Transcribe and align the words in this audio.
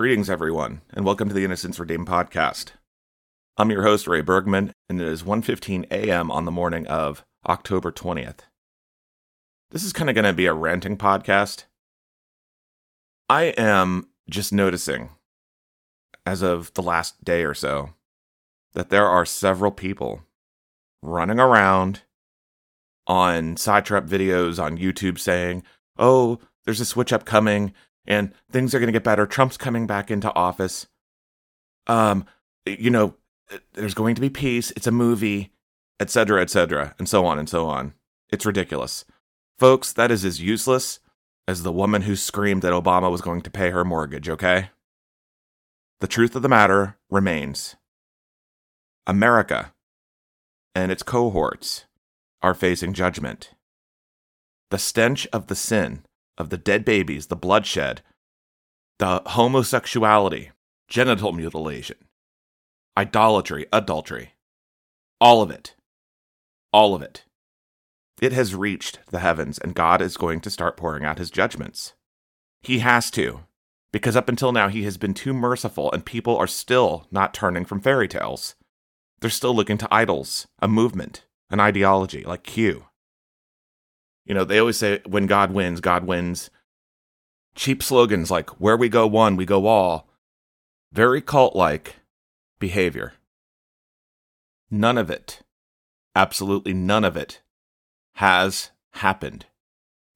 Greetings, 0.00 0.30
everyone, 0.30 0.82
and 0.92 1.04
welcome 1.04 1.26
to 1.26 1.34
the 1.34 1.44
Innocence 1.44 1.80
Redeemed 1.80 2.06
podcast. 2.06 2.66
I'm 3.56 3.72
your 3.72 3.82
host, 3.82 4.06
Ray 4.06 4.20
Bergman, 4.20 4.72
and 4.88 5.00
it 5.00 5.08
is 5.08 5.24
1.15 5.24 5.90
a.m. 5.90 6.30
on 6.30 6.44
the 6.44 6.52
morning 6.52 6.86
of 6.86 7.24
October 7.48 7.90
20th. 7.90 8.42
This 9.72 9.82
is 9.82 9.92
kind 9.92 10.08
of 10.08 10.14
going 10.14 10.24
to 10.24 10.32
be 10.32 10.46
a 10.46 10.54
ranting 10.54 10.96
podcast. 10.96 11.64
I 13.28 13.46
am 13.58 14.10
just 14.30 14.52
noticing, 14.52 15.10
as 16.24 16.42
of 16.42 16.72
the 16.74 16.82
last 16.82 17.24
day 17.24 17.42
or 17.42 17.52
so, 17.52 17.90
that 18.74 18.90
there 18.90 19.08
are 19.08 19.26
several 19.26 19.72
people 19.72 20.22
running 21.02 21.40
around 21.40 22.02
on 23.08 23.56
sidetrap 23.56 24.06
videos 24.06 24.62
on 24.62 24.78
YouTube 24.78 25.18
saying, 25.18 25.64
oh, 25.98 26.38
there's 26.64 26.80
a 26.80 26.84
switch 26.84 27.12
up 27.12 27.24
coming 27.24 27.74
and 28.08 28.32
things 28.50 28.74
are 28.74 28.80
going 28.80 28.88
to 28.88 28.92
get 28.92 29.04
better. 29.04 29.26
Trump's 29.26 29.56
coming 29.56 29.86
back 29.86 30.10
into 30.10 30.34
office. 30.34 30.88
Um, 31.86 32.24
you 32.66 32.90
know, 32.90 33.14
there's 33.74 33.94
going 33.94 34.16
to 34.16 34.20
be 34.20 34.30
peace. 34.30 34.72
It's 34.72 34.86
a 34.86 34.92
movie, 34.92 35.52
etc., 36.00 36.42
etc., 36.42 36.94
and 36.98 37.08
so 37.08 37.24
on 37.24 37.38
and 37.38 37.48
so 37.48 37.66
on. 37.66 37.94
It's 38.30 38.46
ridiculous. 38.46 39.04
Folks, 39.58 39.92
that 39.92 40.10
is 40.10 40.24
as 40.24 40.40
useless 40.40 40.98
as 41.46 41.62
the 41.62 41.72
woman 41.72 42.02
who 42.02 42.16
screamed 42.16 42.62
that 42.62 42.72
Obama 42.72 43.10
was 43.10 43.20
going 43.20 43.42
to 43.42 43.50
pay 43.50 43.70
her 43.70 43.84
mortgage, 43.84 44.28
okay? 44.28 44.70
The 46.00 46.06
truth 46.06 46.34
of 46.34 46.42
the 46.42 46.48
matter 46.48 46.96
remains 47.10 47.76
America 49.06 49.72
and 50.74 50.92
its 50.92 51.02
cohorts 51.02 51.86
are 52.42 52.54
facing 52.54 52.92
judgment. 52.92 53.54
The 54.70 54.78
stench 54.78 55.26
of 55.32 55.48
the 55.48 55.56
sin, 55.56 56.04
of 56.38 56.50
the 56.50 56.56
dead 56.56 56.84
babies, 56.84 57.26
the 57.26 57.36
bloodshed, 57.36 58.00
the 58.98 59.22
homosexuality, 59.26 60.50
genital 60.88 61.32
mutilation, 61.32 61.98
idolatry, 62.96 63.66
adultery, 63.72 64.34
all 65.20 65.42
of 65.42 65.50
it, 65.50 65.74
all 66.72 66.94
of 66.94 67.02
it. 67.02 67.24
It 68.20 68.32
has 68.32 68.54
reached 68.54 68.98
the 69.10 69.20
heavens, 69.20 69.58
and 69.58 69.74
God 69.74 70.00
is 70.02 70.16
going 70.16 70.40
to 70.40 70.50
start 70.50 70.76
pouring 70.76 71.04
out 71.04 71.18
his 71.18 71.30
judgments. 71.30 71.92
He 72.62 72.80
has 72.80 73.10
to, 73.12 73.44
because 73.92 74.16
up 74.16 74.28
until 74.28 74.52
now 74.52 74.68
he 74.68 74.82
has 74.82 74.96
been 74.96 75.14
too 75.14 75.32
merciful, 75.32 75.92
and 75.92 76.04
people 76.04 76.36
are 76.36 76.48
still 76.48 77.06
not 77.12 77.32
turning 77.32 77.64
from 77.64 77.80
fairy 77.80 78.08
tales. 78.08 78.56
They're 79.20 79.30
still 79.30 79.54
looking 79.54 79.78
to 79.78 79.88
idols, 79.94 80.48
a 80.60 80.66
movement, 80.66 81.26
an 81.50 81.60
ideology 81.60 82.24
like 82.24 82.42
Q. 82.42 82.86
You 84.28 84.34
know, 84.34 84.44
they 84.44 84.58
always 84.58 84.76
say 84.76 85.00
when 85.06 85.26
God 85.26 85.52
wins, 85.52 85.80
God 85.80 86.04
wins. 86.04 86.50
Cheap 87.54 87.82
slogans 87.82 88.30
like 88.30 88.50
where 88.60 88.76
we 88.76 88.88
go 88.88 89.06
one, 89.06 89.34
we 89.36 89.46
go 89.46 89.66
all. 89.66 90.06
Very 90.92 91.22
cult 91.22 91.56
like 91.56 91.96
behavior. 92.60 93.14
None 94.70 94.98
of 94.98 95.10
it, 95.10 95.40
absolutely 96.14 96.74
none 96.74 97.04
of 97.04 97.16
it, 97.16 97.40
has 98.16 98.70
happened 98.92 99.46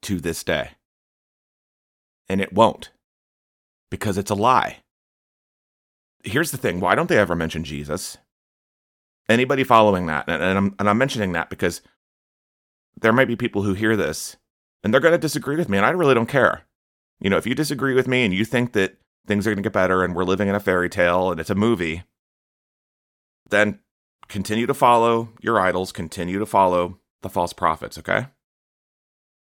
to 0.02 0.20
this 0.20 0.44
day. 0.44 0.72
And 2.28 2.40
it 2.40 2.52
won't, 2.52 2.90
because 3.90 4.18
it's 4.18 4.30
a 4.30 4.34
lie. 4.34 4.78
Here's 6.22 6.50
the 6.50 6.58
thing 6.58 6.80
why 6.80 6.94
don't 6.94 7.08
they 7.08 7.18
ever 7.18 7.34
mention 7.34 7.64
Jesus? 7.64 8.18
Anybody 9.28 9.64
following 9.64 10.06
that, 10.06 10.28
and, 10.28 10.42
I'm, 10.42 10.74
and 10.78 10.88
I'm 10.90 10.98
mentioning 10.98 11.32
that 11.32 11.48
because 11.48 11.80
there 13.00 13.12
might 13.12 13.28
be 13.28 13.36
people 13.36 13.62
who 13.62 13.74
hear 13.74 13.96
this 13.96 14.36
and 14.82 14.92
they're 14.92 15.00
going 15.00 15.12
to 15.12 15.18
disagree 15.18 15.56
with 15.56 15.68
me, 15.68 15.78
and 15.78 15.86
I 15.86 15.90
really 15.90 16.14
don't 16.14 16.28
care. 16.28 16.62
You 17.20 17.30
know, 17.30 17.36
if 17.36 17.46
you 17.46 17.54
disagree 17.54 17.94
with 17.94 18.08
me 18.08 18.24
and 18.24 18.34
you 18.34 18.44
think 18.44 18.72
that 18.72 18.96
things 19.26 19.46
are 19.46 19.50
going 19.50 19.62
to 19.62 19.62
get 19.62 19.72
better 19.72 20.02
and 20.02 20.14
we're 20.14 20.24
living 20.24 20.48
in 20.48 20.54
a 20.54 20.60
fairy 20.60 20.88
tale 20.88 21.30
and 21.30 21.40
it's 21.40 21.50
a 21.50 21.54
movie, 21.54 22.02
then 23.48 23.78
continue 24.28 24.66
to 24.66 24.74
follow 24.74 25.28
your 25.40 25.60
idols, 25.60 25.92
continue 25.92 26.38
to 26.38 26.46
follow 26.46 26.98
the 27.22 27.28
false 27.28 27.52
prophets, 27.52 27.96
okay? 27.96 28.26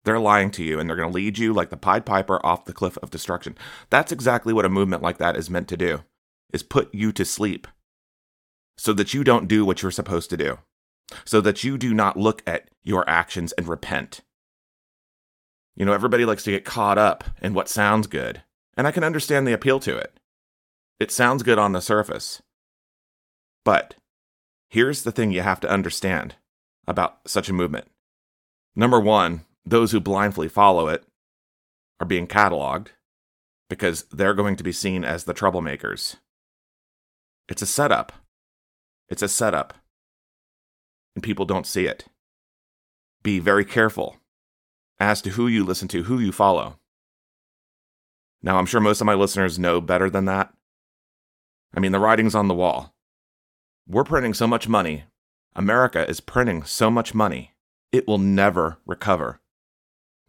They're 0.03 0.19
lying 0.19 0.51
to 0.51 0.63
you 0.63 0.79
and 0.79 0.87
they're 0.87 0.97
going 0.97 1.09
to 1.09 1.15
lead 1.15 1.39
you 1.39 1.53
like 1.53 1.69
the 1.71 1.77
Pied 1.77 2.05
Piper 2.05 2.43
off 2.45 2.65
the 2.65 2.73
cliff 2.73 2.97
of 2.99 3.09
destruction. 3.09 3.57
That's 3.89 4.11
exactly 4.11 4.53
what 4.53 4.65
a 4.65 4.69
movement 4.69 5.01
like 5.01 5.17
that 5.17 5.35
is 5.35 5.49
meant 5.49 5.67
to 5.69 5.77
do. 5.77 6.03
Is 6.53 6.63
put 6.63 6.93
you 6.93 7.11
to 7.13 7.23
sleep 7.23 7.67
so 8.77 8.93
that 8.93 9.13
you 9.13 9.23
don't 9.23 9.47
do 9.47 9.63
what 9.63 9.81
you're 9.81 9.91
supposed 9.91 10.29
to 10.31 10.37
do 10.37 10.59
so 11.25 11.41
that 11.41 11.63
you 11.63 11.77
do 11.77 11.93
not 11.93 12.17
look 12.17 12.41
at 12.47 12.69
your 12.83 13.07
actions 13.09 13.51
and 13.53 13.67
repent. 13.67 14.21
You 15.75 15.85
know, 15.85 15.93
everybody 15.93 16.25
likes 16.25 16.43
to 16.43 16.51
get 16.51 16.65
caught 16.65 16.97
up 16.97 17.23
in 17.41 17.53
what 17.53 17.69
sounds 17.69 18.07
good, 18.07 18.43
and 18.75 18.87
I 18.87 18.91
can 18.91 19.03
understand 19.03 19.47
the 19.47 19.53
appeal 19.53 19.79
to 19.81 19.97
it. 19.97 20.19
It 20.99 21.11
sounds 21.11 21.43
good 21.43 21.57
on 21.57 21.71
the 21.71 21.81
surface. 21.81 22.41
But 23.63 23.95
here's 24.69 25.03
the 25.03 25.11
thing 25.11 25.31
you 25.31 25.41
have 25.41 25.59
to 25.61 25.69
understand 25.69 26.35
about 26.87 27.19
such 27.25 27.49
a 27.49 27.53
movement. 27.53 27.87
Number 28.75 28.99
one, 28.99 29.45
those 29.65 29.91
who 29.91 29.99
blindly 29.99 30.47
follow 30.47 30.87
it 30.87 31.05
are 31.99 32.05
being 32.05 32.27
cataloged 32.27 32.87
because 33.69 34.03
they're 34.11 34.33
going 34.33 34.55
to 34.57 34.63
be 34.63 34.71
seen 34.71 35.05
as 35.05 35.23
the 35.23 35.33
troublemakers. 35.33 36.17
It's 37.47 37.61
a 37.61 37.67
setup. 37.67 38.11
It's 39.09 39.21
a 39.21 39.27
setup 39.27 39.73
and 41.15 41.23
people 41.23 41.45
don't 41.45 41.67
see 41.67 41.85
it. 41.85 42.05
Be 43.23 43.39
very 43.39 43.65
careful 43.65 44.17
as 44.99 45.21
to 45.23 45.31
who 45.31 45.47
you 45.47 45.63
listen 45.63 45.87
to, 45.89 46.03
who 46.03 46.19
you 46.19 46.31
follow. 46.31 46.77
Now, 48.41 48.57
I'm 48.57 48.65
sure 48.65 48.81
most 48.81 49.01
of 49.01 49.05
my 49.05 49.13
listeners 49.13 49.59
know 49.59 49.81
better 49.81 50.09
than 50.09 50.25
that. 50.25 50.53
I 51.75 51.79
mean, 51.79 51.91
the 51.91 51.99
writing's 51.99 52.35
on 52.35 52.47
the 52.47 52.55
wall. 52.55 52.93
We're 53.87 54.03
printing 54.03 54.33
so 54.33 54.47
much 54.47 54.67
money. 54.67 55.05
America 55.55 56.07
is 56.09 56.21
printing 56.21 56.63
so 56.63 56.89
much 56.89 57.13
money. 57.13 57.53
It 57.91 58.07
will 58.07 58.17
never 58.17 58.77
recover. 58.85 59.41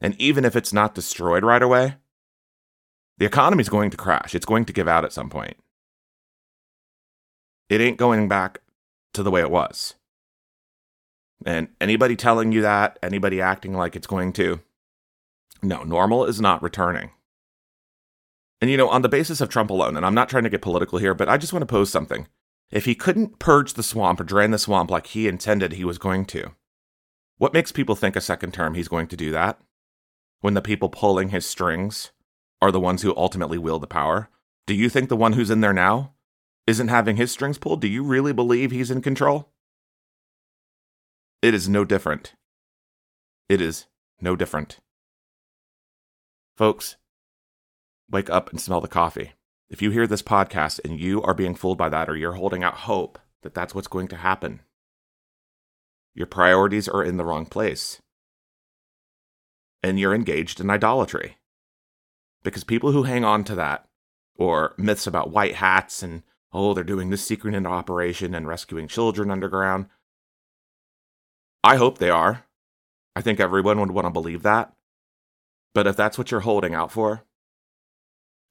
And 0.00 0.20
even 0.20 0.44
if 0.44 0.56
it's 0.56 0.72
not 0.72 0.94
destroyed 0.94 1.44
right 1.44 1.62
away, 1.62 1.96
the 3.18 3.26
economy's 3.26 3.68
going 3.68 3.90
to 3.90 3.96
crash. 3.96 4.34
It's 4.34 4.46
going 4.46 4.64
to 4.64 4.72
give 4.72 4.88
out 4.88 5.04
at 5.04 5.12
some 5.12 5.30
point. 5.30 5.56
It 7.68 7.80
ain't 7.80 7.98
going 7.98 8.28
back 8.28 8.60
to 9.14 9.22
the 9.22 9.30
way 9.30 9.40
it 9.40 9.50
was. 9.50 9.94
And 11.44 11.68
anybody 11.80 12.16
telling 12.16 12.52
you 12.52 12.62
that, 12.62 12.98
anybody 13.02 13.40
acting 13.40 13.74
like 13.74 13.96
it's 13.96 14.06
going 14.06 14.32
to, 14.34 14.60
no, 15.62 15.82
normal 15.82 16.24
is 16.24 16.40
not 16.40 16.62
returning. 16.62 17.10
And 18.60 18.70
you 18.70 18.76
know, 18.76 18.88
on 18.88 19.02
the 19.02 19.08
basis 19.08 19.40
of 19.40 19.48
Trump 19.48 19.70
alone, 19.70 19.96
and 19.96 20.06
I'm 20.06 20.14
not 20.14 20.28
trying 20.28 20.44
to 20.44 20.50
get 20.50 20.62
political 20.62 20.98
here, 20.98 21.14
but 21.14 21.28
I 21.28 21.36
just 21.36 21.52
want 21.52 21.62
to 21.62 21.66
pose 21.66 21.90
something. 21.90 22.28
If 22.70 22.84
he 22.84 22.94
couldn't 22.94 23.38
purge 23.38 23.74
the 23.74 23.82
swamp 23.82 24.20
or 24.20 24.24
drain 24.24 24.50
the 24.50 24.58
swamp 24.58 24.90
like 24.90 25.08
he 25.08 25.28
intended 25.28 25.72
he 25.72 25.84
was 25.84 25.98
going 25.98 26.24
to, 26.26 26.52
what 27.38 27.52
makes 27.52 27.72
people 27.72 27.96
think 27.96 28.16
a 28.16 28.20
second 28.20 28.54
term 28.54 28.74
he's 28.74 28.88
going 28.88 29.08
to 29.08 29.16
do 29.16 29.30
that? 29.32 29.60
When 30.40 30.54
the 30.54 30.62
people 30.62 30.88
pulling 30.88 31.28
his 31.30 31.44
strings 31.44 32.12
are 32.60 32.72
the 32.72 32.80
ones 32.80 33.02
who 33.02 33.14
ultimately 33.16 33.58
wield 33.58 33.82
the 33.82 33.88
power? 33.88 34.28
Do 34.66 34.74
you 34.74 34.88
think 34.88 35.08
the 35.08 35.16
one 35.16 35.32
who's 35.32 35.50
in 35.50 35.60
there 35.60 35.72
now 35.72 36.14
isn't 36.66 36.88
having 36.88 37.16
his 37.16 37.32
strings 37.32 37.58
pulled? 37.58 37.80
Do 37.80 37.88
you 37.88 38.04
really 38.04 38.32
believe 38.32 38.70
he's 38.70 38.90
in 38.90 39.02
control? 39.02 39.51
It 41.42 41.54
is 41.54 41.68
no 41.68 41.84
different. 41.84 42.34
It 43.48 43.60
is 43.60 43.86
no 44.20 44.36
different. 44.36 44.78
Folks, 46.56 46.94
wake 48.08 48.30
up 48.30 48.50
and 48.50 48.60
smell 48.60 48.80
the 48.80 48.86
coffee. 48.86 49.32
If 49.68 49.82
you 49.82 49.90
hear 49.90 50.06
this 50.06 50.22
podcast 50.22 50.78
and 50.84 51.00
you 51.00 51.20
are 51.22 51.34
being 51.34 51.56
fooled 51.56 51.78
by 51.78 51.88
that 51.88 52.08
or 52.08 52.16
you're 52.16 52.34
holding 52.34 52.62
out 52.62 52.74
hope 52.74 53.18
that 53.42 53.54
that's 53.54 53.74
what's 53.74 53.88
going 53.88 54.06
to 54.08 54.16
happen, 54.16 54.60
your 56.14 56.28
priorities 56.28 56.88
are 56.88 57.02
in 57.02 57.16
the 57.16 57.24
wrong 57.24 57.44
place. 57.44 58.00
And 59.82 59.98
you're 59.98 60.14
engaged 60.14 60.60
in 60.60 60.70
idolatry. 60.70 61.38
Because 62.44 62.62
people 62.62 62.92
who 62.92 63.02
hang 63.02 63.24
on 63.24 63.42
to 63.44 63.56
that, 63.56 63.88
or 64.36 64.74
myths 64.78 65.08
about 65.08 65.32
white 65.32 65.56
hats 65.56 66.04
and, 66.04 66.22
oh, 66.52 66.72
they're 66.72 66.84
doing 66.84 67.10
this 67.10 67.26
secret 67.26 67.54
operation 67.66 68.32
and 68.32 68.46
rescuing 68.46 68.86
children 68.86 69.28
underground, 69.28 69.86
I 71.64 71.76
hope 71.76 71.98
they 71.98 72.10
are. 72.10 72.44
I 73.14 73.20
think 73.20 73.40
everyone 73.40 73.78
would 73.80 73.90
want 73.90 74.06
to 74.06 74.10
believe 74.10 74.42
that. 74.42 74.72
But 75.74 75.86
if 75.86 75.96
that's 75.96 76.18
what 76.18 76.30
you're 76.30 76.40
holding 76.40 76.74
out 76.74 76.92
for, 76.92 77.24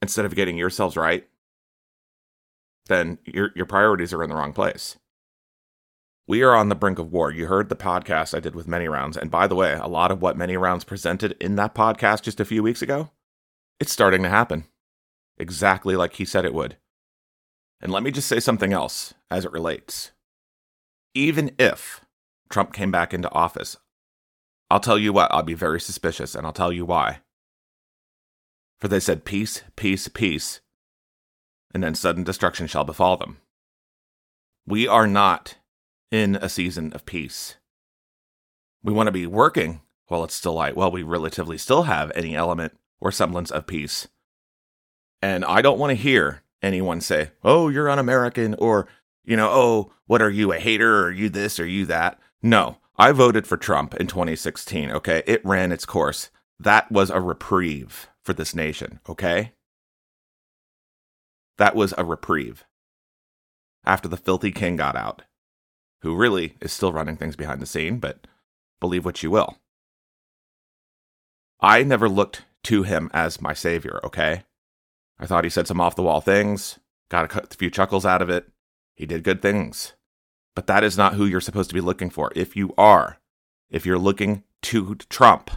instead 0.01 0.25
of 0.25 0.35
getting 0.35 0.57
yourselves 0.57 0.97
right, 0.97 1.27
then 2.87 3.19
your 3.25 3.51
your 3.55 3.65
priorities 3.65 4.13
are 4.13 4.23
in 4.23 4.29
the 4.29 4.35
wrong 4.35 4.53
place. 4.53 4.97
We 6.27 6.43
are 6.43 6.55
on 6.55 6.69
the 6.69 6.75
brink 6.75 6.99
of 6.99 7.11
war. 7.11 7.31
You 7.31 7.47
heard 7.47 7.69
the 7.69 7.75
podcast 7.75 8.35
I 8.35 8.39
did 8.39 8.55
with 8.55 8.67
Many 8.67 8.87
Rounds, 8.87 9.17
and 9.17 9.29
by 9.29 9.47
the 9.47 9.55
way, 9.55 9.73
a 9.73 9.87
lot 9.87 10.11
of 10.11 10.21
what 10.21 10.37
Many 10.37 10.55
Rounds 10.55 10.83
presented 10.83 11.35
in 11.39 11.55
that 11.57 11.75
podcast 11.75 12.21
just 12.23 12.39
a 12.39 12.45
few 12.45 12.63
weeks 12.63 12.81
ago, 12.81 13.11
it's 13.79 13.91
starting 13.91 14.23
to 14.23 14.29
happen. 14.29 14.65
Exactly 15.37 15.95
like 15.95 16.13
he 16.13 16.25
said 16.25 16.45
it 16.45 16.53
would. 16.53 16.77
And 17.81 17.91
let 17.91 18.03
me 18.03 18.11
just 18.11 18.27
say 18.27 18.39
something 18.39 18.71
else 18.73 19.13
as 19.29 19.43
it 19.43 19.51
relates. 19.51 20.11
Even 21.13 21.51
if 21.57 22.01
Trump 22.51 22.73
came 22.73 22.91
back 22.91 23.13
into 23.13 23.31
office. 23.31 23.77
I'll 24.69 24.79
tell 24.79 24.97
you 24.97 25.11
what, 25.11 25.31
I'll 25.31 25.43
be 25.43 25.53
very 25.53 25.81
suspicious, 25.81 26.35
and 26.35 26.45
I'll 26.45 26.53
tell 26.53 26.71
you 26.71 26.85
why. 26.85 27.19
For 28.79 28.87
they 28.87 28.99
said 28.99 29.25
peace, 29.25 29.63
peace, 29.75 30.07
peace. 30.07 30.61
and 31.73 31.83
then 31.83 31.95
sudden 31.95 32.23
destruction 32.23 32.67
shall 32.67 32.83
befall 32.83 33.17
them. 33.17 33.37
We 34.65 34.87
are 34.87 35.07
not 35.07 35.55
in 36.11 36.35
a 36.35 36.49
season 36.49 36.93
of 36.93 37.05
peace. 37.05 37.55
We 38.83 38.93
want 38.93 39.07
to 39.07 39.11
be 39.11 39.27
working 39.27 39.81
while 40.07 40.23
it's 40.23 40.35
still 40.35 40.53
light, 40.53 40.75
while 40.75 40.91
we 40.91 41.03
relatively 41.03 41.57
still 41.57 41.83
have 41.83 42.11
any 42.15 42.35
element 42.35 42.77
or 42.99 43.11
semblance 43.11 43.51
of 43.51 43.67
peace. 43.67 44.07
And 45.21 45.45
I 45.45 45.61
don't 45.61 45.79
want 45.79 45.91
to 45.91 45.95
hear 45.95 46.43
anyone 46.61 47.01
say, 47.01 47.31
oh, 47.43 47.69
you're 47.69 47.89
un 47.89 47.99
American, 47.99 48.55
or, 48.55 48.87
you 49.23 49.37
know, 49.37 49.49
oh, 49.51 49.91
what 50.07 50.21
are 50.21 50.29
you, 50.29 50.51
a 50.51 50.59
hater, 50.59 51.05
or 51.05 51.11
you 51.11 51.29
this, 51.29 51.59
or 51.59 51.65
you 51.65 51.85
that? 51.85 52.19
No, 52.43 52.77
I 52.97 53.11
voted 53.11 53.45
for 53.45 53.57
Trump 53.57 53.93
in 53.95 54.07
2016, 54.07 54.91
okay? 54.91 55.23
It 55.27 55.45
ran 55.45 55.71
its 55.71 55.85
course. 55.85 56.29
That 56.59 56.91
was 56.91 57.09
a 57.09 57.21
reprieve 57.21 58.09
for 58.23 58.33
this 58.33 58.55
nation, 58.55 58.99
okay? 59.07 59.53
That 61.57 61.75
was 61.75 61.93
a 61.97 62.05
reprieve 62.05 62.65
after 63.83 64.07
the 64.07 64.17
filthy 64.17 64.51
king 64.51 64.75
got 64.75 64.95
out, 64.95 65.23
who 66.01 66.15
really 66.15 66.55
is 66.61 66.71
still 66.71 66.93
running 66.93 67.17
things 67.17 67.35
behind 67.35 67.61
the 67.61 67.65
scene, 67.65 67.97
but 67.99 68.27
believe 68.79 69.05
what 69.05 69.23
you 69.23 69.31
will. 69.31 69.57
I 71.59 71.83
never 71.83 72.09
looked 72.09 72.45
to 72.63 72.83
him 72.83 73.09
as 73.13 73.41
my 73.41 73.53
savior, 73.53 73.99
okay? 74.03 74.43
I 75.19 75.25
thought 75.25 75.43
he 75.43 75.49
said 75.49 75.67
some 75.67 75.81
off 75.81 75.95
the 75.95 76.03
wall 76.03 76.21
things, 76.21 76.79
got 77.09 77.35
a 77.35 77.55
few 77.55 77.69
chuckles 77.69 78.05
out 78.05 78.21
of 78.21 78.29
it. 78.29 78.47
He 78.95 79.05
did 79.05 79.23
good 79.23 79.41
things. 79.41 79.93
But 80.55 80.67
that 80.67 80.83
is 80.83 80.97
not 80.97 81.13
who 81.13 81.25
you're 81.25 81.41
supposed 81.41 81.69
to 81.69 81.73
be 81.73 81.81
looking 81.81 82.09
for. 82.09 82.31
If 82.35 82.55
you 82.55 82.73
are, 82.77 83.19
if 83.69 83.85
you're 83.85 83.97
looking 83.97 84.43
to 84.63 84.95
Trump, 85.09 85.51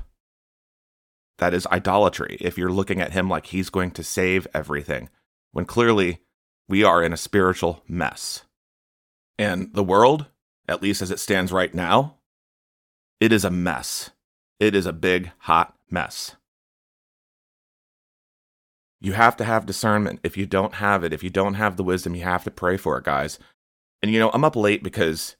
that 1.39 1.53
is 1.53 1.67
idolatry. 1.67 2.37
If 2.41 2.57
you're 2.57 2.73
looking 2.73 3.01
at 3.01 3.13
him 3.13 3.29
like 3.29 3.47
he's 3.47 3.71
going 3.71 3.91
to 3.93 4.05
save 4.05 4.47
everything, 4.55 5.09
when 5.53 5.65
clearly 5.65 6.21
we 6.69 6.85
are 6.85 7.03
in 7.03 7.13
a 7.13 7.19
spiritual 7.19 7.83
mess. 7.89 8.45
And 9.39 9.75
the 9.75 9.85
world, 9.85 10.27
at 10.69 10.81
least 10.81 11.03
as 11.03 11.11
it 11.11 11.19
stands 11.19 11.53
right 11.53 11.75
now, 11.75 12.17
it 13.21 13.33
is 13.33 13.45
a 13.45 13.51
mess. 13.51 14.11
It 14.61 14.75
is 14.75 14.87
a 14.87 14.93
big, 14.93 15.33
hot 15.39 15.75
mess. 15.91 16.37
You 19.01 19.13
have 19.13 19.37
to 19.37 19.45
have 19.45 19.67
discernment. 19.67 20.21
If 20.23 20.37
you 20.37 20.47
don't 20.47 20.75
have 20.75 21.05
it, 21.05 21.13
if 21.13 21.23
you 21.23 21.31
don't 21.31 21.55
have 21.55 21.77
the 21.77 21.85
wisdom, 21.85 22.15
you 22.15 22.23
have 22.23 22.45
to 22.45 22.51
pray 22.51 22.77
for 22.77 22.97
it, 22.97 23.05
guys. 23.05 23.39
And 24.05 24.13
you 24.13 24.21
know, 24.21 24.31
I'm 24.35 24.45
up 24.45 24.55
late 24.55 24.83
because 24.83 25.35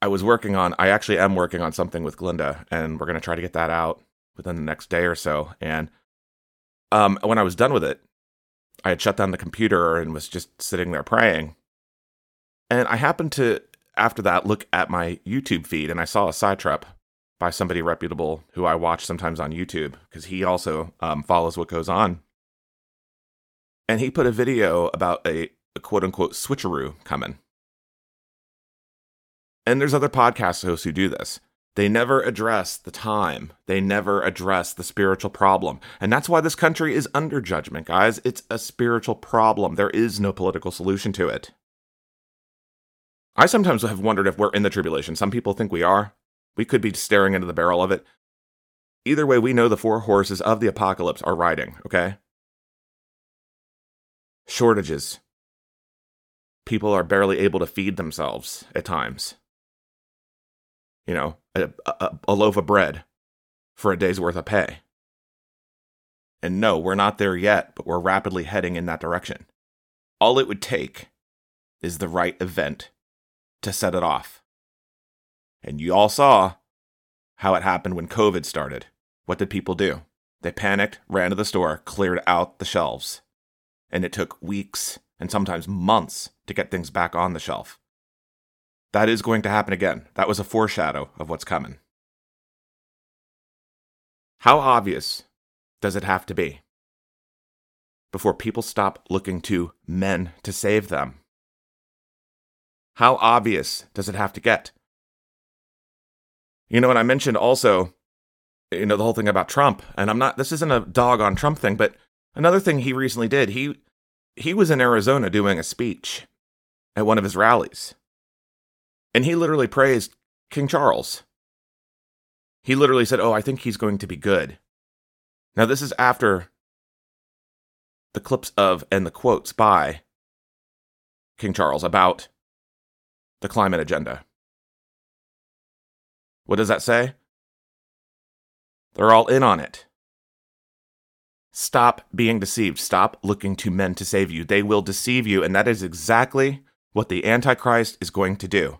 I 0.00 0.06
was 0.06 0.22
working 0.22 0.54
on, 0.54 0.76
I 0.78 0.90
actually 0.90 1.18
am 1.18 1.34
working 1.34 1.60
on 1.60 1.72
something 1.72 2.04
with 2.04 2.16
Glinda, 2.16 2.64
and 2.70 3.00
we're 3.00 3.06
going 3.06 3.18
to 3.18 3.20
try 3.20 3.34
to 3.34 3.42
get 3.42 3.52
that 3.54 3.68
out 3.68 4.00
within 4.36 4.54
the 4.54 4.62
next 4.62 4.90
day 4.90 5.06
or 5.06 5.16
so. 5.16 5.54
And 5.60 5.90
um, 6.92 7.18
when 7.24 7.36
I 7.36 7.42
was 7.42 7.56
done 7.56 7.72
with 7.72 7.82
it, 7.82 8.00
I 8.84 8.90
had 8.90 9.02
shut 9.02 9.16
down 9.16 9.32
the 9.32 9.36
computer 9.36 9.96
and 9.96 10.14
was 10.14 10.28
just 10.28 10.62
sitting 10.62 10.92
there 10.92 11.02
praying. 11.02 11.56
And 12.70 12.86
I 12.86 12.94
happened 12.94 13.32
to, 13.32 13.60
after 13.96 14.22
that, 14.22 14.46
look 14.46 14.68
at 14.72 14.88
my 14.88 15.18
YouTube 15.26 15.66
feed 15.66 15.90
and 15.90 16.00
I 16.00 16.04
saw 16.04 16.28
a 16.28 16.32
side 16.32 16.60
trap 16.60 16.86
by 17.40 17.50
somebody 17.50 17.82
reputable 17.82 18.44
who 18.52 18.66
I 18.66 18.76
watch 18.76 19.04
sometimes 19.04 19.40
on 19.40 19.50
YouTube 19.50 19.94
because 20.08 20.26
he 20.26 20.44
also 20.44 20.94
um, 21.00 21.24
follows 21.24 21.58
what 21.58 21.66
goes 21.66 21.88
on. 21.88 22.20
And 23.88 23.98
he 23.98 24.12
put 24.12 24.26
a 24.26 24.30
video 24.30 24.90
about 24.94 25.26
a, 25.26 25.50
a 25.74 25.80
quote 25.80 26.04
unquote 26.04 26.34
switcheroo 26.34 27.02
coming. 27.02 27.38
And 29.66 29.80
there's 29.80 29.94
other 29.94 30.08
podcast 30.08 30.64
hosts 30.64 30.84
who 30.84 30.92
do 30.92 31.08
this. 31.08 31.40
They 31.76 31.88
never 31.88 32.22
address 32.22 32.76
the 32.76 32.90
time. 32.90 33.52
They 33.66 33.80
never 33.80 34.22
address 34.22 34.72
the 34.72 34.84
spiritual 34.84 35.30
problem. 35.30 35.80
And 36.00 36.12
that's 36.12 36.28
why 36.28 36.40
this 36.40 36.54
country 36.54 36.94
is 36.94 37.08
under 37.14 37.40
judgment, 37.40 37.86
guys. 37.86 38.20
It's 38.24 38.44
a 38.48 38.58
spiritual 38.58 39.16
problem. 39.16 39.74
There 39.74 39.90
is 39.90 40.20
no 40.20 40.32
political 40.32 40.70
solution 40.70 41.12
to 41.14 41.28
it. 41.28 41.50
I 43.36 43.46
sometimes 43.46 43.82
have 43.82 43.98
wondered 43.98 44.28
if 44.28 44.38
we're 44.38 44.50
in 44.50 44.62
the 44.62 44.70
tribulation. 44.70 45.16
Some 45.16 45.32
people 45.32 45.54
think 45.54 45.72
we 45.72 45.82
are. 45.82 46.14
We 46.56 46.64
could 46.64 46.80
be 46.80 46.92
staring 46.92 47.34
into 47.34 47.48
the 47.48 47.52
barrel 47.52 47.82
of 47.82 47.90
it. 47.90 48.04
Either 49.04 49.26
way, 49.26 49.38
we 49.38 49.52
know 49.52 49.68
the 49.68 49.76
four 49.76 50.00
horses 50.00 50.40
of 50.40 50.60
the 50.60 50.68
apocalypse 50.68 51.22
are 51.22 51.34
riding, 51.34 51.74
okay? 51.84 52.18
Shortages. 54.46 55.18
People 56.64 56.92
are 56.92 57.02
barely 57.02 57.40
able 57.40 57.58
to 57.58 57.66
feed 57.66 57.96
themselves 57.96 58.64
at 58.74 58.84
times 58.84 59.34
you 61.06 61.14
know, 61.14 61.36
a, 61.54 61.70
a, 61.86 62.18
a 62.28 62.34
loaf 62.34 62.56
of 62.56 62.66
bread 62.66 63.04
for 63.76 63.92
a 63.92 63.98
day's 63.98 64.20
worth 64.20 64.36
of 64.36 64.44
pay. 64.44 64.78
And 66.42 66.60
no, 66.60 66.78
we're 66.78 66.94
not 66.94 67.18
there 67.18 67.36
yet, 67.36 67.74
but 67.74 67.86
we're 67.86 67.98
rapidly 67.98 68.44
heading 68.44 68.76
in 68.76 68.86
that 68.86 69.00
direction. 69.00 69.46
All 70.20 70.38
it 70.38 70.46
would 70.46 70.62
take 70.62 71.08
is 71.80 71.98
the 71.98 72.08
right 72.08 72.36
event 72.40 72.90
to 73.62 73.72
set 73.72 73.94
it 73.94 74.02
off. 74.02 74.42
And 75.62 75.80
you 75.80 75.94
all 75.94 76.08
saw 76.08 76.56
how 77.36 77.54
it 77.54 77.62
happened 77.62 77.94
when 77.94 78.08
COVID 78.08 78.44
started. 78.44 78.86
What 79.26 79.38
did 79.38 79.50
people 79.50 79.74
do? 79.74 80.02
They 80.42 80.52
panicked, 80.52 81.00
ran 81.08 81.30
to 81.30 81.36
the 81.36 81.44
store, 81.44 81.80
cleared 81.86 82.20
out 82.26 82.58
the 82.58 82.66
shelves. 82.66 83.22
And 83.90 84.04
it 84.04 84.12
took 84.12 84.40
weeks 84.42 84.98
and 85.18 85.30
sometimes 85.30 85.66
months 85.66 86.30
to 86.46 86.54
get 86.54 86.70
things 86.70 86.90
back 86.90 87.14
on 87.14 87.32
the 87.32 87.40
shelf. 87.40 87.78
That 88.94 89.08
is 89.08 89.22
going 89.22 89.42
to 89.42 89.48
happen 89.48 89.72
again. 89.72 90.06
That 90.14 90.28
was 90.28 90.38
a 90.38 90.44
foreshadow 90.44 91.10
of 91.18 91.28
what's 91.28 91.42
coming. 91.42 91.78
How 94.38 94.60
obvious 94.60 95.24
does 95.82 95.96
it 95.96 96.04
have 96.04 96.24
to 96.26 96.34
be 96.34 96.60
before 98.12 98.34
people 98.34 98.62
stop 98.62 99.04
looking 99.10 99.40
to 99.40 99.72
men 99.84 100.30
to 100.44 100.52
save 100.52 100.86
them? 100.86 101.18
How 102.94 103.16
obvious 103.16 103.86
does 103.94 104.08
it 104.08 104.14
have 104.14 104.32
to 104.34 104.40
get? 104.40 104.70
You 106.68 106.80
know, 106.80 106.90
and 106.90 106.98
I 106.98 107.02
mentioned 107.02 107.36
also, 107.36 107.94
you 108.70 108.86
know, 108.86 108.96
the 108.96 109.02
whole 109.02 109.12
thing 109.12 109.26
about 109.26 109.48
Trump, 109.48 109.82
and 109.98 110.08
I'm 110.08 110.18
not, 110.18 110.36
this 110.36 110.52
isn't 110.52 110.70
a 110.70 110.86
dog 110.86 111.20
on 111.20 111.34
Trump 111.34 111.58
thing, 111.58 111.74
but 111.74 111.96
another 112.36 112.60
thing 112.60 112.78
he 112.78 112.92
recently 112.92 113.26
did, 113.26 113.48
he, 113.48 113.74
he 114.36 114.54
was 114.54 114.70
in 114.70 114.80
Arizona 114.80 115.30
doing 115.30 115.58
a 115.58 115.64
speech 115.64 116.28
at 116.94 117.06
one 117.06 117.18
of 117.18 117.24
his 117.24 117.34
rallies. 117.34 117.96
And 119.14 119.24
he 119.24 119.36
literally 119.36 119.68
praised 119.68 120.14
King 120.50 120.68
Charles. 120.68 121.22
He 122.62 122.74
literally 122.74 123.04
said, 123.04 123.20
Oh, 123.20 123.32
I 123.32 123.40
think 123.40 123.60
he's 123.60 123.76
going 123.76 123.98
to 123.98 124.06
be 124.06 124.16
good. 124.16 124.58
Now, 125.56 125.66
this 125.66 125.80
is 125.80 125.94
after 125.98 126.50
the 128.12 128.20
clips 128.20 128.52
of 128.56 128.84
and 128.90 129.06
the 129.06 129.10
quotes 129.10 129.52
by 129.52 130.00
King 131.38 131.52
Charles 131.52 131.84
about 131.84 132.28
the 133.40 133.48
climate 133.48 133.80
agenda. 133.80 134.24
What 136.46 136.56
does 136.56 136.68
that 136.68 136.82
say? 136.82 137.14
They're 138.94 139.12
all 139.12 139.26
in 139.26 139.42
on 139.42 139.60
it. 139.60 139.86
Stop 141.52 142.02
being 142.14 142.40
deceived. 142.40 142.78
Stop 142.78 143.18
looking 143.22 143.54
to 143.56 143.70
men 143.70 143.94
to 143.96 144.04
save 144.04 144.30
you. 144.30 144.44
They 144.44 144.62
will 144.62 144.82
deceive 144.82 145.26
you, 145.26 145.42
and 145.44 145.54
that 145.54 145.68
is 145.68 145.82
exactly 145.82 146.62
what 146.92 147.08
the 147.08 147.24
Antichrist 147.24 147.98
is 148.00 148.10
going 148.10 148.36
to 148.36 148.48
do. 148.48 148.78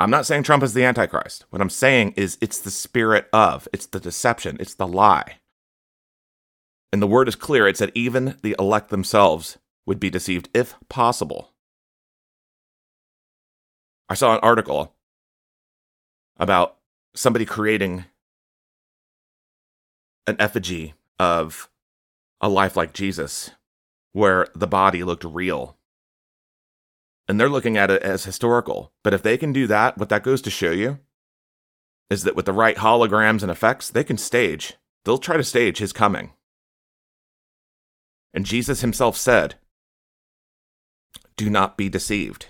I'm 0.00 0.10
not 0.10 0.24
saying 0.24 0.44
Trump 0.44 0.62
is 0.62 0.72
the 0.72 0.82
Antichrist. 0.82 1.44
What 1.50 1.60
I'm 1.60 1.68
saying 1.68 2.14
is 2.16 2.38
it's 2.40 2.58
the 2.58 2.70
spirit 2.70 3.28
of, 3.34 3.68
it's 3.70 3.84
the 3.84 4.00
deception, 4.00 4.56
it's 4.58 4.74
the 4.74 4.86
lie. 4.88 5.36
And 6.90 7.02
the 7.02 7.06
word 7.06 7.28
is 7.28 7.36
clear. 7.36 7.68
It 7.68 7.76
said 7.76 7.92
even 7.94 8.38
the 8.42 8.56
elect 8.58 8.88
themselves 8.88 9.58
would 9.84 10.00
be 10.00 10.08
deceived 10.08 10.48
if 10.54 10.74
possible. 10.88 11.50
I 14.08 14.14
saw 14.14 14.32
an 14.32 14.40
article 14.42 14.94
about 16.38 16.78
somebody 17.14 17.44
creating 17.44 18.06
an 20.26 20.36
effigy 20.38 20.94
of 21.18 21.68
a 22.40 22.48
life 22.48 22.74
like 22.74 22.94
Jesus 22.94 23.50
where 24.12 24.46
the 24.54 24.66
body 24.66 25.04
looked 25.04 25.24
real 25.24 25.76
and 27.30 27.38
they're 27.38 27.48
looking 27.48 27.76
at 27.76 27.92
it 27.92 28.02
as 28.02 28.24
historical. 28.24 28.92
But 29.04 29.14
if 29.14 29.22
they 29.22 29.38
can 29.38 29.52
do 29.52 29.68
that, 29.68 29.96
what 29.96 30.08
that 30.08 30.24
goes 30.24 30.42
to 30.42 30.50
show 30.50 30.72
you 30.72 30.98
is 32.10 32.24
that 32.24 32.34
with 32.34 32.44
the 32.44 32.52
right 32.52 32.76
holograms 32.76 33.42
and 33.42 33.52
effects, 33.52 33.88
they 33.88 34.02
can 34.02 34.18
stage. 34.18 34.74
They'll 35.04 35.16
try 35.16 35.36
to 35.36 35.44
stage 35.44 35.78
his 35.78 35.92
coming. 35.92 36.32
And 38.34 38.44
Jesus 38.44 38.80
himself 38.80 39.16
said, 39.16 39.54
Do 41.36 41.48
not 41.48 41.76
be 41.76 41.88
deceived, 41.88 42.46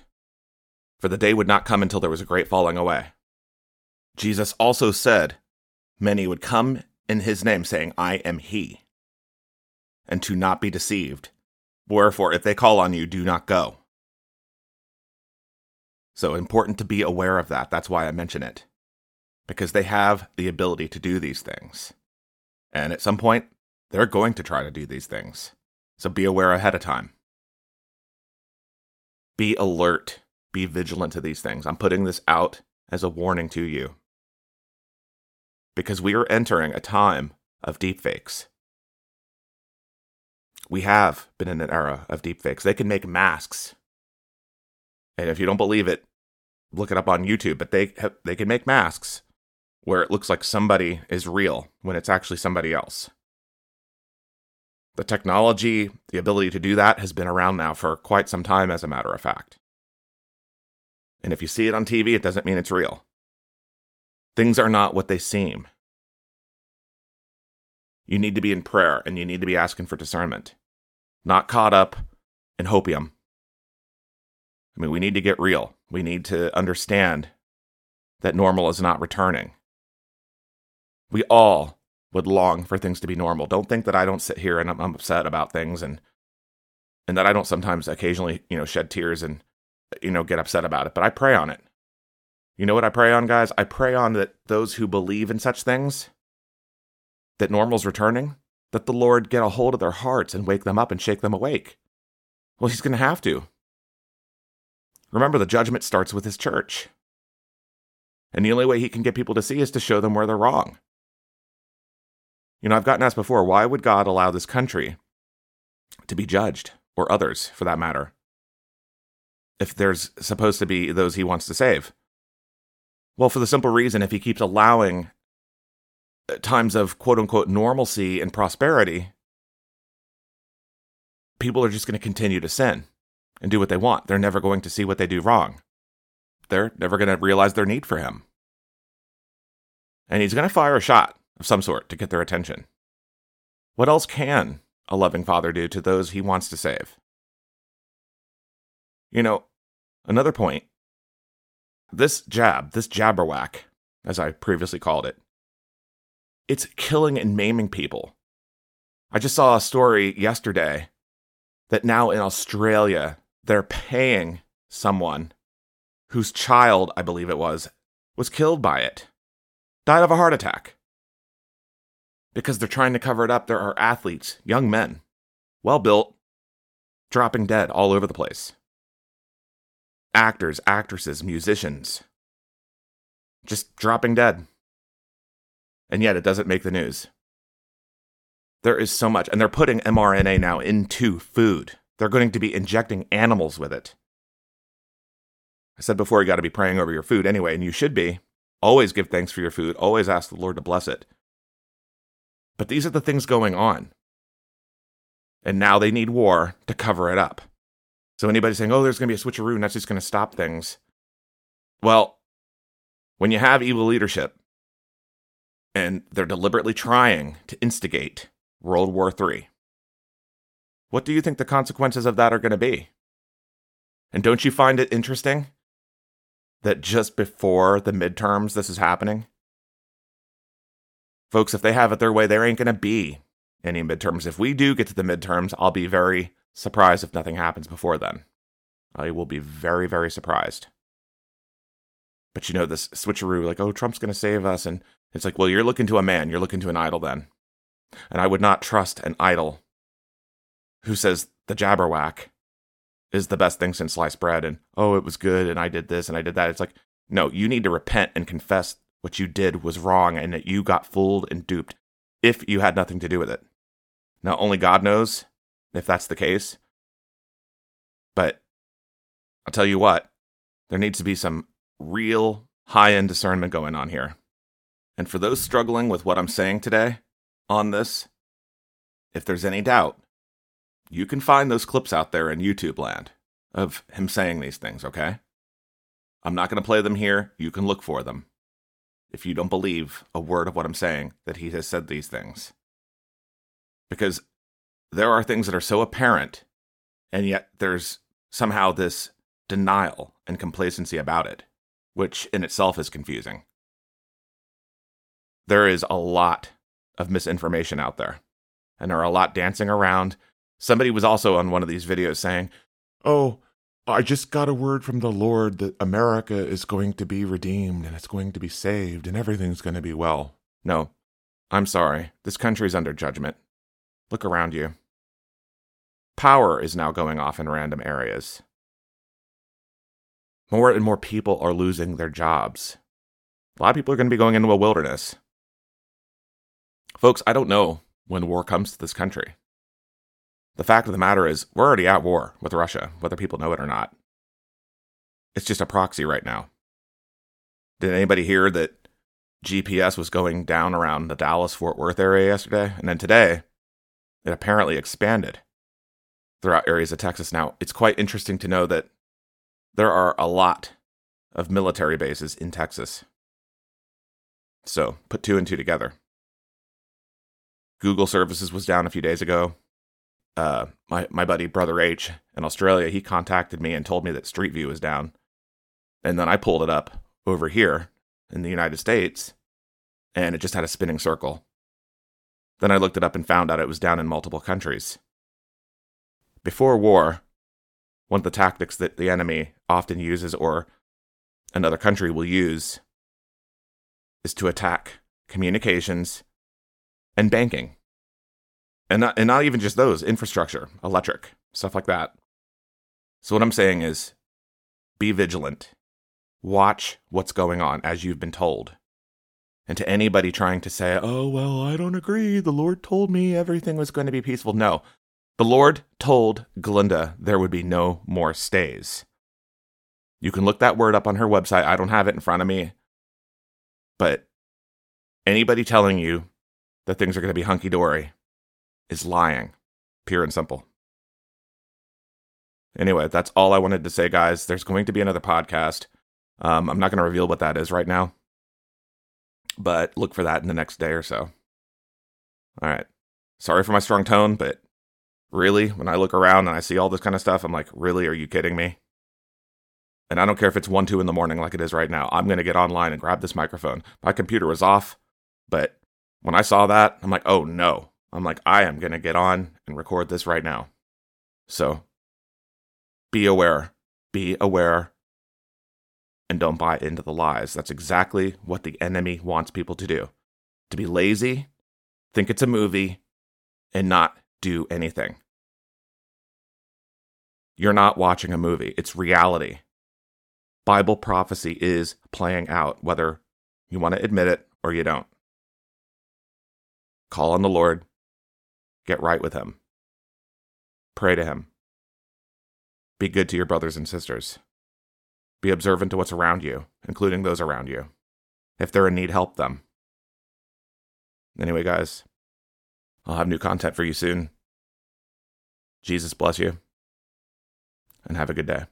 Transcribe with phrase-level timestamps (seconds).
[0.98, 3.08] for the day would not come until there was a great falling away.
[4.16, 5.36] Jesus also said,
[5.98, 8.86] Many would come in his name, saying, I am he,
[10.08, 11.28] and to not be deceived.
[11.86, 13.79] Wherefore, if they call on you, do not go.
[16.14, 17.70] So important to be aware of that.
[17.70, 18.64] That's why I mention it.
[19.46, 21.92] Because they have the ability to do these things.
[22.72, 23.46] And at some point,
[23.90, 25.52] they're going to try to do these things.
[25.98, 27.12] So be aware ahead of time.
[29.36, 30.20] Be alert,
[30.52, 31.66] be vigilant to these things.
[31.66, 33.96] I'm putting this out as a warning to you.
[35.74, 38.46] Because we are entering a time of deepfakes.
[40.68, 42.62] We have been in an era of deepfakes.
[42.62, 43.74] They can make masks.
[45.18, 46.04] And if you don't believe it,
[46.72, 47.92] look it up on YouTube, but they
[48.24, 49.22] they can make masks
[49.82, 53.10] where it looks like somebody is real when it's actually somebody else.
[54.96, 58.70] The technology, the ability to do that has been around now for quite some time,
[58.70, 59.56] as a matter of fact.
[61.22, 63.04] And if you see it on TV, it doesn't mean it's real.
[64.36, 65.66] Things are not what they seem.
[68.06, 70.54] You need to be in prayer and you need to be asking for discernment,
[71.24, 71.96] not caught up
[72.58, 73.12] in hopium.
[74.76, 75.74] I mean, we need to get real.
[75.90, 77.28] We need to understand
[78.20, 79.52] that normal is not returning.
[81.10, 81.78] We all
[82.12, 83.46] would long for things to be normal.
[83.46, 86.00] Don't think that I don't sit here and I'm, I'm upset about things and
[87.08, 89.42] and that I don't sometimes occasionally, you know, shed tears and
[90.02, 91.60] you know, get upset about it, but I pray on it.
[92.56, 93.50] You know what I pray on, guys?
[93.56, 96.10] I pray on that those who believe in such things,
[97.38, 98.36] that normal's returning,
[98.72, 101.22] that the Lord get a hold of their hearts and wake them up and shake
[101.22, 101.78] them awake.
[102.58, 103.48] Well, he's going to have to.
[105.12, 106.88] Remember, the judgment starts with his church.
[108.32, 110.26] And the only way he can get people to see is to show them where
[110.26, 110.78] they're wrong.
[112.62, 114.96] You know, I've gotten asked before why would God allow this country
[116.06, 118.12] to be judged, or others for that matter,
[119.58, 121.92] if there's supposed to be those he wants to save?
[123.16, 125.10] Well, for the simple reason if he keeps allowing
[126.30, 129.12] uh, times of quote unquote normalcy and prosperity,
[131.40, 132.84] people are just going to continue to sin
[133.40, 134.06] and do what they want.
[134.06, 135.60] They're never going to see what they do wrong.
[136.48, 138.24] They're never going to realize their need for him.
[140.08, 142.66] And he's going to fire a shot of some sort to get their attention.
[143.76, 146.96] What else can a loving father do to those he wants to save?
[149.10, 149.44] You know,
[150.06, 150.64] another point
[151.92, 153.62] this jab, this jabberwack,
[154.04, 155.18] as I previously called it,
[156.46, 158.16] it's killing and maiming people.
[159.10, 160.88] I just saw a story yesterday
[161.70, 165.32] that now in Australia, they're paying someone
[166.10, 167.68] whose child, I believe it was,
[168.16, 169.06] was killed by it,
[169.86, 170.74] died of a heart attack
[172.34, 173.46] because they're trying to cover it up.
[173.46, 175.00] There are athletes, young men,
[175.62, 176.14] well built,
[177.10, 178.52] dropping dead all over the place.
[180.14, 182.02] Actors, actresses, musicians,
[183.44, 184.46] just dropping dead.
[185.88, 187.08] And yet it doesn't make the news.
[188.62, 191.78] There is so much, and they're putting mRNA now into food.
[192.00, 193.94] They're going to be injecting animals with it.
[195.78, 197.92] I said before, you got to be praying over your food anyway, and you should
[197.92, 198.20] be.
[198.62, 199.76] Always give thanks for your food.
[199.76, 201.04] Always ask the Lord to bless it.
[202.56, 203.90] But these are the things going on.
[205.42, 207.42] And now they need war to cover it up.
[208.18, 210.06] So anybody saying, oh, there's going to be a switcheroo and that's just going to
[210.06, 210.78] stop things.
[211.82, 212.18] Well,
[213.18, 214.36] when you have evil leadership
[215.74, 218.30] and they're deliberately trying to instigate
[218.62, 219.49] World War III,
[220.90, 222.90] what do you think the consequences of that are going to be?
[224.12, 225.46] And don't you find it interesting
[226.62, 229.26] that just before the midterms this is happening?
[231.30, 233.18] Folks, if they have it their way, there ain't going to be
[233.62, 234.26] any midterms.
[234.26, 237.96] If we do get to the midterms, I'll be very surprised if nothing happens before
[237.98, 238.24] then.
[238.94, 240.66] I will be very, very surprised.
[242.34, 244.66] But you know, this switcheroo, like, oh, Trump's going to save us.
[244.66, 244.82] And
[245.12, 247.28] it's like, well, you're looking to a man, you're looking to an idol then.
[248.10, 249.60] And I would not trust an idol
[250.84, 252.28] who says the jabberwack
[253.12, 255.88] is the best thing since sliced bread and, oh, it was good and I did
[255.88, 256.50] this and I did that.
[256.50, 256.74] It's like,
[257.08, 260.62] no, you need to repent and confess what you did was wrong and that you
[260.62, 261.74] got fooled and duped
[262.22, 263.42] if you had nothing to do with it.
[264.22, 265.24] Now, only God knows
[265.72, 266.58] if that's the case.
[268.14, 268.42] But
[269.46, 270.10] I'll tell you what,
[270.68, 271.46] there needs to be some
[271.78, 274.16] real high end discernment going on here.
[274.98, 276.98] And for those struggling with what I'm saying today
[277.48, 278.08] on this,
[279.14, 279.98] if there's any doubt,
[280.90, 283.12] you can find those clips out there in YouTube land
[283.54, 285.20] of him saying these things, okay?
[286.22, 287.32] I'm not going to play them here.
[287.38, 288.26] You can look for them
[289.10, 292.08] if you don't believe a word of what I'm saying that he has said these
[292.08, 292.52] things.
[293.88, 294.20] Because
[294.92, 296.44] there are things that are so apparent,
[297.12, 299.10] and yet there's somehow this
[299.48, 301.44] denial and complacency about it,
[301.94, 303.44] which in itself is confusing.
[305.46, 306.50] There is a lot
[306.98, 308.20] of misinformation out there,
[308.78, 310.16] and there are a lot dancing around.
[310.60, 312.50] Somebody was also on one of these videos saying,
[313.04, 313.40] Oh,
[313.86, 317.86] I just got a word from the Lord that America is going to be redeemed
[317.86, 320.34] and it's going to be saved and everything's going to be well.
[320.62, 320.90] No,
[321.50, 322.12] I'm sorry.
[322.24, 323.36] This country is under judgment.
[324.10, 324.74] Look around you.
[326.16, 328.42] Power is now going off in random areas.
[330.50, 332.76] more and more people are losing their jobs.
[333.58, 335.16] A lot of people are going to be going into a wilderness.
[336.98, 339.34] Folks, I don't know when war comes to this country.
[340.60, 343.50] The fact of the matter is, we're already at war with Russia, whether people know
[343.54, 343.96] it or not.
[345.34, 346.50] It's just a proxy right now.
[347.80, 348.86] Did anybody hear that
[349.42, 352.74] GPS was going down around the Dallas Fort Worth area yesterday?
[352.76, 353.42] And then today,
[354.22, 355.38] it apparently expanded
[356.42, 357.32] throughout areas of Texas.
[357.32, 358.90] Now, it's quite interesting to know that
[359.74, 360.74] there are a lot
[361.34, 363.06] of military bases in Texas.
[364.66, 365.94] So put two and two together.
[367.80, 369.54] Google services was down a few days ago.
[370.36, 374.26] Uh, my my buddy brother H in Australia, he contacted me and told me that
[374.26, 375.12] Street View was down,
[376.02, 377.90] and then I pulled it up over here
[378.32, 379.34] in the United States,
[380.14, 381.44] and it just had a spinning circle.
[382.60, 384.98] Then I looked it up and found out it was down in multiple countries.
[386.44, 387.22] Before war,
[388.08, 390.66] one of the tactics that the enemy often uses or
[391.54, 392.80] another country will use
[394.24, 396.22] is to attack communications
[397.16, 397.76] and banking.
[398.90, 402.12] And not, and not even just those, infrastructure, electric, stuff like that.
[403.22, 404.14] So, what I'm saying is
[404.98, 405.70] be vigilant.
[406.42, 408.72] Watch what's going on as you've been told.
[409.68, 412.40] And to anybody trying to say, oh, well, I don't agree.
[412.40, 414.52] The Lord told me everything was going to be peaceful.
[414.52, 414.82] No,
[415.38, 419.04] the Lord told Glinda there would be no more stays.
[420.20, 421.64] You can look that word up on her website.
[421.64, 422.72] I don't have it in front of me.
[423.98, 424.26] But
[425.26, 426.24] anybody telling you
[426.86, 428.12] that things are going to be hunky dory
[428.90, 429.52] is lying,
[430.06, 430.66] pure and simple.
[432.78, 434.46] Anyway, that's all I wanted to say, guys.
[434.46, 435.86] There's going to be another podcast.
[436.40, 438.14] Um, I'm not going to reveal what that is right now,
[439.58, 441.30] but look for that in the next day or so.
[442.62, 442.86] All right.
[443.38, 444.60] Sorry for my strong tone, but
[445.30, 447.68] really, when I look around and I see all this kind of stuff, I'm like,
[447.72, 448.06] really?
[448.06, 448.78] Are you kidding me?
[450.10, 451.90] And I don't care if it's 1, 2 in the morning like it is right
[451.90, 452.08] now.
[452.10, 453.82] I'm going to get online and grab this microphone.
[454.02, 454.98] My computer was off,
[455.48, 455.78] but
[456.22, 457.89] when I saw that, I'm like, oh no.
[458.12, 460.68] I'm like, I am going to get on and record this right now.
[461.48, 461.84] So
[463.12, 463.72] be aware.
[464.12, 464.92] Be aware.
[466.28, 467.54] And don't buy into the lies.
[467.54, 470.10] That's exactly what the enemy wants people to do
[470.70, 471.48] to be lazy,
[472.14, 473.00] think it's a movie,
[473.72, 475.16] and not do anything.
[477.56, 479.58] You're not watching a movie, it's reality.
[480.64, 483.20] Bible prophecy is playing out, whether
[483.68, 485.06] you want to admit it or you don't.
[487.10, 487.84] Call on the Lord,
[488.90, 489.60] get right with Him,
[490.96, 491.46] pray to Him,
[492.98, 494.40] be good to your brothers and sisters,
[495.40, 497.88] be observant to what's around you, including those around you.
[498.58, 499.62] If they're in need, help them.
[501.38, 502.02] Anyway, guys,
[503.06, 504.30] I'll have new content for you soon.
[505.82, 506.58] Jesus bless you,
[508.04, 508.64] and have a good day.